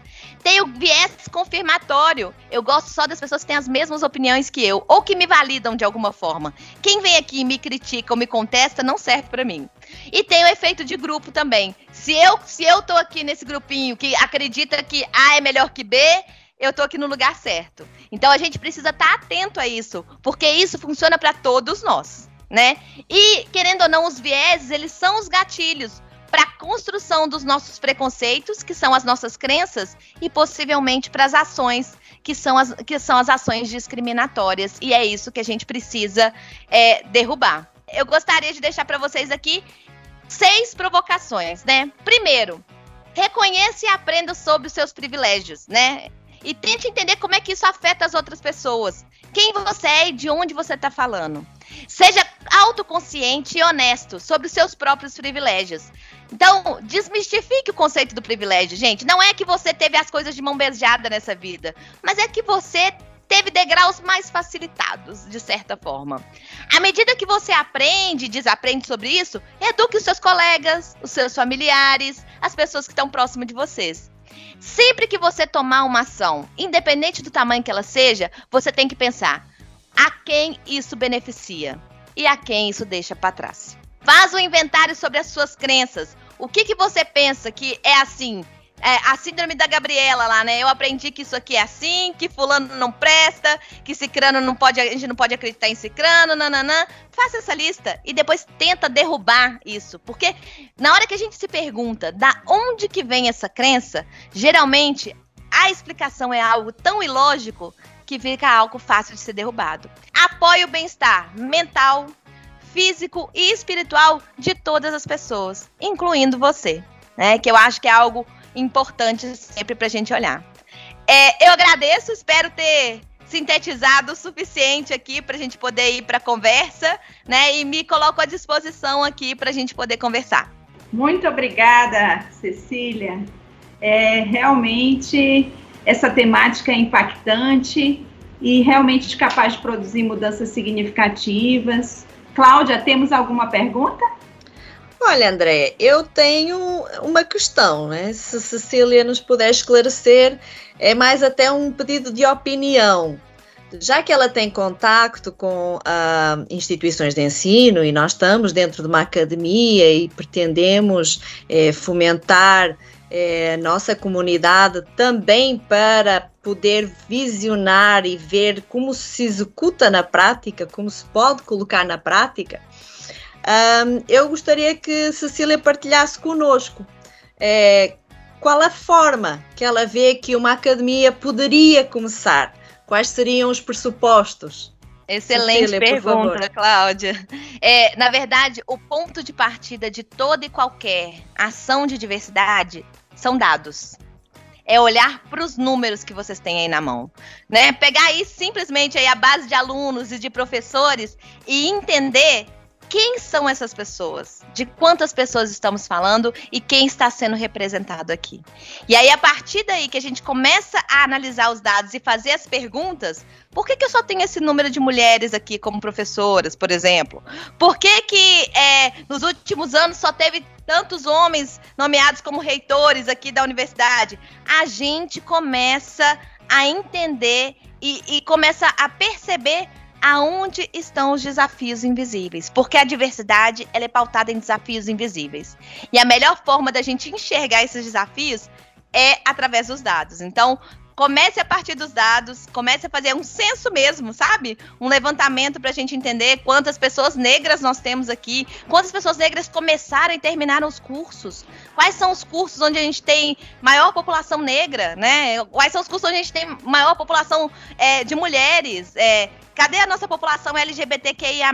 [0.43, 2.35] Tem o viés confirmatório.
[2.51, 5.27] Eu gosto só das pessoas que têm as mesmas opiniões que eu, ou que me
[5.27, 6.55] validam de alguma forma.
[6.81, 9.69] Quem vem aqui e me critica ou me contesta não serve para mim.
[10.13, 11.75] E tem o efeito de grupo também.
[11.93, 15.85] Se eu, se eu tô aqui nesse grupinho que acredita que A é melhor que
[15.85, 15.97] B,
[16.61, 17.89] eu tô aqui no lugar certo.
[18.13, 22.29] Então a gente precisa estar tá atento a isso, porque isso funciona para todos nós,
[22.51, 22.77] né?
[23.09, 27.79] E querendo ou não, os vieses, eles são os gatilhos para a construção dos nossos
[27.79, 32.99] preconceitos, que são as nossas crenças, e possivelmente para as ações, que são as, que
[32.99, 34.77] são as ações discriminatórias.
[34.81, 36.33] E é isso que a gente precisa
[36.71, 37.69] é, derrubar.
[37.93, 39.65] Eu gostaria de deixar para vocês aqui
[40.29, 41.91] seis provocações, né?
[42.05, 42.65] Primeiro,
[43.13, 46.11] reconheça e aprenda sobre os seus privilégios, né?
[46.43, 49.05] E tente entender como é que isso afeta as outras pessoas.
[49.33, 51.47] Quem você é e de onde você está falando.
[51.87, 55.91] Seja autoconsciente e honesto sobre os seus próprios privilégios.
[56.33, 59.05] Então, desmistifique o conceito do privilégio, gente.
[59.05, 62.43] Não é que você teve as coisas de mão beijada nessa vida, mas é que
[62.43, 62.93] você
[63.31, 66.21] teve degraus mais facilitados, de certa forma.
[66.75, 71.33] À medida que você aprende e desaprende sobre isso, eduque os seus colegas, os seus
[71.33, 74.10] familiares, as pessoas que estão próximas de vocês.
[74.59, 78.95] Sempre que você tomar uma ação, independente do tamanho que ela seja, você tem que
[78.95, 79.49] pensar
[79.97, 81.81] a quem isso beneficia
[82.17, 83.77] e a quem isso deixa para trás.
[84.01, 86.17] Faz um inventário sobre as suas crenças.
[86.39, 88.45] O que, que você pensa que é assim?
[88.83, 90.59] É, a síndrome da Gabriela lá, né?
[90.59, 94.81] Eu aprendi que isso aqui é assim, que fulano não presta, que cicrano não pode,
[94.81, 96.87] a gente não pode acreditar em cicrano, nananã.
[97.11, 99.99] Faça essa lista e depois tenta derrubar isso.
[99.99, 100.35] Porque
[100.79, 105.15] na hora que a gente se pergunta da onde que vem essa crença, geralmente
[105.51, 107.75] a explicação é algo tão ilógico
[108.07, 109.91] que fica algo fácil de ser derrubado.
[110.13, 112.07] Apoie o bem-estar mental,
[112.73, 116.83] físico e espiritual de todas as pessoas, incluindo você,
[117.17, 117.39] né?
[117.39, 120.45] Que eu acho que é algo importante sempre para a gente olhar.
[121.07, 126.19] É, eu agradeço, espero ter sintetizado o suficiente aqui para a gente poder ir para
[126.19, 127.57] a conversa, né?
[127.59, 130.53] E me coloco à disposição aqui para a gente poder conversar.
[130.93, 133.25] Muito obrigada, Cecília.
[133.81, 135.53] É, realmente
[135.87, 138.05] essa temática é impactante
[138.41, 142.07] e realmente capaz de produzir mudanças significativas.
[142.35, 144.05] Cláudia, temos alguma pergunta?
[145.03, 148.13] Olha, André, eu tenho uma questão, né?
[148.13, 150.39] Se Cecília nos puder esclarecer,
[150.79, 153.19] é mais até um pedido de opinião.
[153.81, 158.89] Já que ela tem contacto com uh, instituições de ensino e nós estamos dentro de
[158.89, 162.77] uma academia e pretendemos eh, fomentar
[163.11, 170.91] eh, nossa comunidade também para poder visionar e ver como se executa na prática, como
[170.91, 172.61] se pode colocar na prática,
[173.47, 176.87] um, eu gostaria que Cecília partilhasse conosco
[177.39, 177.97] é,
[178.41, 182.55] qual a forma que ela vê que uma academia poderia começar,
[182.87, 184.75] quais seriam os pressupostos.
[185.09, 187.27] Excelente Cecília, pergunta, Cláudia.
[187.61, 193.37] É, na verdade, o ponto de partida de toda e qualquer ação de diversidade são
[193.37, 193.97] dados
[194.65, 197.11] é olhar para os números que vocês têm aí na mão,
[197.49, 197.73] né?
[197.73, 202.47] Pegar aí simplesmente aí a base de alunos e de professores e entender
[202.91, 204.43] quem são essas pessoas?
[204.53, 208.43] De quantas pessoas estamos falando e quem está sendo representado aqui?
[208.89, 212.33] E aí, a partir daí que a gente começa a analisar os dados e fazer
[212.33, 216.57] as perguntas, por que, que eu só tenho esse número de mulheres aqui como professoras,
[216.57, 217.23] por exemplo?
[217.57, 223.31] Por que, que é, nos últimos anos só teve tantos homens nomeados como reitores aqui
[223.31, 224.19] da universidade?
[224.61, 229.69] A gente começa a entender e, e começa a perceber
[230.01, 235.57] aonde estão os desafios invisíveis, porque a diversidade ela é pautada em desafios invisíveis.
[235.93, 238.49] E a melhor forma da gente enxergar esses desafios
[238.93, 240.21] é através dos dados.
[240.21, 240.59] Então,
[241.01, 244.59] comece a partir dos dados, comece a fazer um censo mesmo, sabe?
[244.79, 249.49] Um levantamento para a gente entender quantas pessoas negras nós temos aqui, quantas pessoas negras
[249.49, 254.43] começaram e terminaram os cursos, quais são os cursos onde a gente tem maior população
[254.43, 255.43] negra, né?
[255.47, 259.79] Quais são os cursos onde a gente tem maior população é, de mulheres, é, Cadê
[259.79, 261.53] a nossa população LGBTQIA+,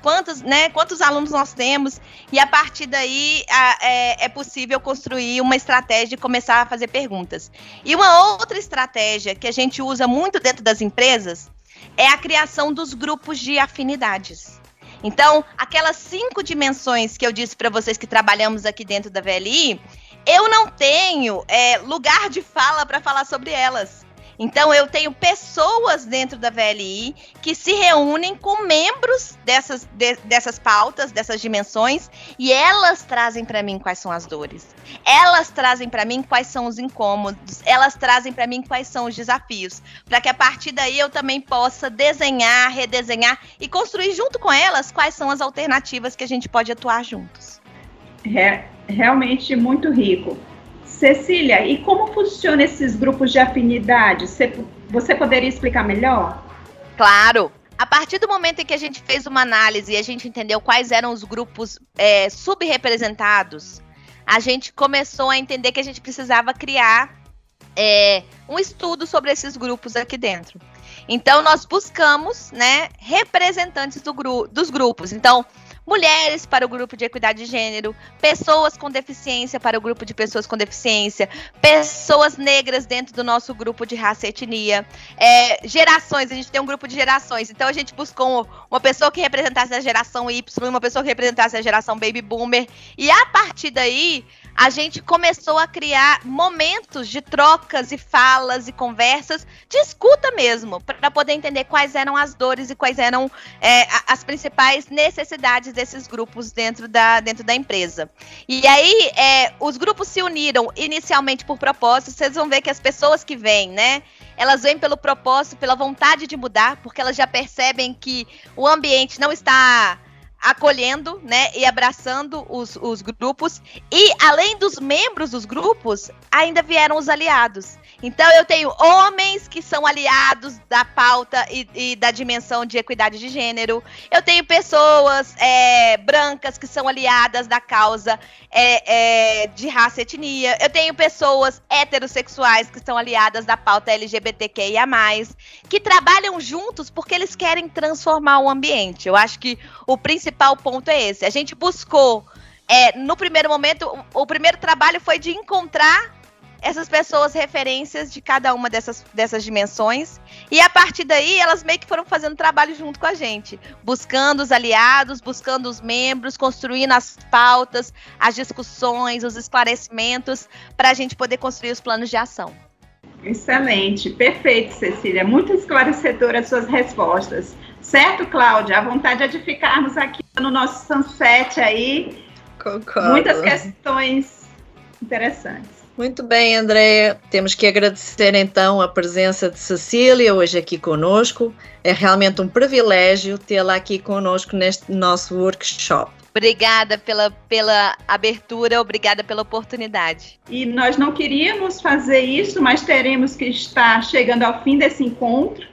[0.00, 2.00] quantos, né, quantos alunos nós temos?
[2.32, 6.86] E a partir daí a, é, é possível construir uma estratégia e começar a fazer
[6.86, 7.50] perguntas.
[7.84, 8.81] E uma outra estratégia
[9.34, 11.50] que a gente usa muito dentro das empresas
[11.96, 14.60] é a criação dos grupos de afinidades.
[15.02, 19.80] Então, aquelas cinco dimensões que eu disse para vocês que trabalhamos aqui dentro da VLI,
[20.24, 24.01] eu não tenho é, lugar de fala para falar sobre elas.
[24.38, 30.58] Então eu tenho pessoas dentro da VLI que se reúnem com membros dessas, de, dessas
[30.58, 34.74] pautas, dessas dimensões, e elas trazem para mim quais são as dores.
[35.04, 39.14] Elas trazem para mim quais são os incômodos, elas trazem para mim quais são os
[39.14, 44.52] desafios, para que a partir daí eu também possa desenhar, redesenhar e construir junto com
[44.52, 47.60] elas quais são as alternativas que a gente pode atuar juntos.
[48.24, 50.38] É realmente muito rico.
[51.02, 54.28] Cecília, e como funcionam esses grupos de afinidade?
[54.28, 54.54] Você,
[54.88, 56.40] você poderia explicar melhor?
[56.96, 57.50] Claro.
[57.76, 60.60] A partir do momento em que a gente fez uma análise e a gente entendeu
[60.60, 63.82] quais eram os grupos é, subrepresentados,
[64.24, 67.12] a gente começou a entender que a gente precisava criar
[67.74, 70.60] é, um estudo sobre esses grupos aqui dentro.
[71.08, 75.12] Então, nós buscamos né, representantes do gru dos grupos.
[75.12, 75.44] Então,
[75.86, 80.14] mulheres para o grupo de equidade de gênero, pessoas com deficiência para o grupo de
[80.14, 81.28] pessoas com deficiência,
[81.60, 86.60] pessoas negras dentro do nosso grupo de raça e etnia, é, gerações, a gente tem
[86.60, 90.68] um grupo de gerações, então a gente buscou uma pessoa que representasse a geração Y,
[90.68, 92.66] uma pessoa que representasse a geração Baby Boomer,
[92.96, 94.24] e a partir daí
[94.56, 100.80] a gente começou a criar momentos de trocas e falas e conversas de escuta mesmo,
[100.80, 103.30] para poder entender quais eram as dores e quais eram
[103.60, 108.10] é, as principais necessidades desses grupos dentro da, dentro da empresa.
[108.48, 112.80] E aí, é, os grupos se uniram inicialmente por propósito, vocês vão ver que as
[112.80, 114.02] pessoas que vêm, né?
[114.36, 118.26] Elas vêm pelo propósito, pela vontade de mudar, porque elas já percebem que
[118.56, 119.98] o ambiente não está
[120.42, 123.62] acolhendo, né, e abraçando os, os grupos.
[123.90, 127.78] E além dos membros dos grupos, ainda vieram os aliados.
[128.02, 133.18] Então eu tenho homens que são aliados da pauta e, e da dimensão de equidade
[133.18, 133.82] de gênero.
[134.10, 138.18] Eu tenho pessoas é, brancas que são aliadas da causa
[138.50, 140.58] é, é, de raça e etnia.
[140.60, 144.84] Eu tenho pessoas heterossexuais que são aliadas da pauta LGBTQIA+,
[145.68, 149.06] que trabalham juntos porque eles querem transformar o ambiente.
[149.06, 151.24] Eu acho que o principal ponto é esse.
[151.24, 152.26] A gente buscou,
[152.66, 156.21] é, no primeiro momento, o, o primeiro trabalho foi de encontrar
[156.62, 160.20] essas pessoas referências de cada uma dessas, dessas dimensões.
[160.50, 164.40] E a partir daí, elas meio que foram fazendo trabalho junto com a gente, buscando
[164.40, 171.16] os aliados, buscando os membros, construindo as pautas, as discussões, os esclarecimentos, para a gente
[171.16, 172.54] poder construir os planos de ação.
[173.24, 175.24] Excelente, perfeito, Cecília.
[175.24, 177.54] Muito esclarecedoras suas respostas.
[177.80, 178.78] Certo, Cláudia?
[178.78, 182.24] A vontade é de ficarmos aqui no nosso sunset aí.
[182.62, 183.10] Concordo.
[183.10, 184.48] Muitas questões
[185.02, 185.81] interessantes.
[185.96, 187.20] Muito bem, Andréia.
[187.30, 191.54] Temos que agradecer então a presença de Cecília hoje aqui conosco.
[191.84, 196.10] É realmente um privilégio tê-la aqui conosco neste nosso workshop.
[196.34, 200.40] Obrigada pela, pela abertura, obrigada pela oportunidade.
[200.48, 205.66] E nós não queríamos fazer isso, mas teremos que estar chegando ao fim desse encontro,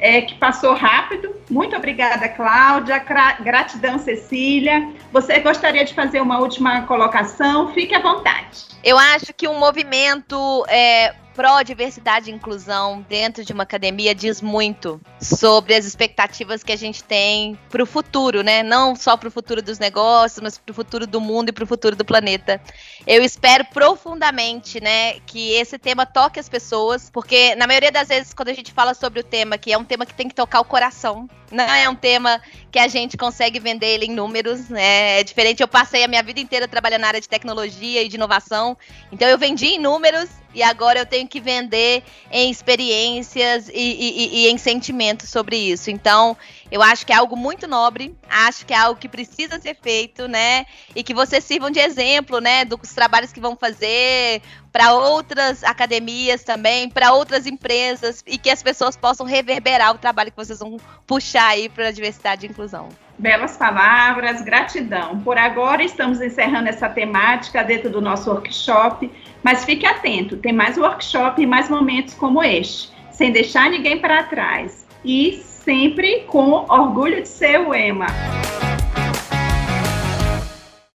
[0.00, 1.34] é, que passou rápido.
[1.48, 3.04] Muito obrigada, Cláudia.
[3.40, 4.88] Gratidão, Cecília.
[5.12, 7.72] Você gostaria de fazer uma última colocação?
[7.72, 8.66] Fique à vontade.
[8.82, 15.00] Eu acho que um movimento é, pró-diversidade e inclusão dentro de uma academia diz muito
[15.20, 18.62] sobre as expectativas que a gente tem para o futuro, né?
[18.62, 21.64] Não só para o futuro dos negócios, mas para o futuro do mundo e para
[21.64, 22.60] o futuro do planeta.
[23.06, 28.34] Eu espero profundamente, né, que esse tema toque as pessoas, porque na maioria das vezes
[28.34, 30.60] quando a gente fala sobre o tema, que é um tema que tem que tocar
[30.60, 32.40] o coração, não é um tema
[32.70, 35.20] que a gente consegue vender ele em números, né?
[35.20, 35.60] É diferente.
[35.60, 38.76] Eu passei a minha vida inteira trabalhando na área de tecnologia e de inovação,
[39.10, 44.44] então eu vendi em números e agora eu tenho que vender em experiências e, e,
[44.44, 45.90] e, em sentimentos sobre isso.
[45.90, 46.36] Então,
[46.70, 50.26] eu acho que é algo muito nobre, acho que é algo que precisa ser feito,
[50.26, 50.66] né?
[50.94, 52.64] E que vocês sirvam de exemplo, né?
[52.64, 54.42] Dos trabalhos que vão fazer
[54.72, 60.30] para outras academias também, para outras empresas e que as pessoas possam reverberar o trabalho
[60.30, 62.88] que vocês vão puxar aí para a diversidade e inclusão.
[63.18, 65.20] Belas palavras, gratidão.
[65.20, 69.10] Por agora estamos encerrando essa temática dentro do nosso workshop,
[69.42, 74.22] mas fique atento, tem mais workshop e mais momentos como este, sem deixar ninguém para
[74.24, 78.06] trás e sempre com orgulho de ser o EMA.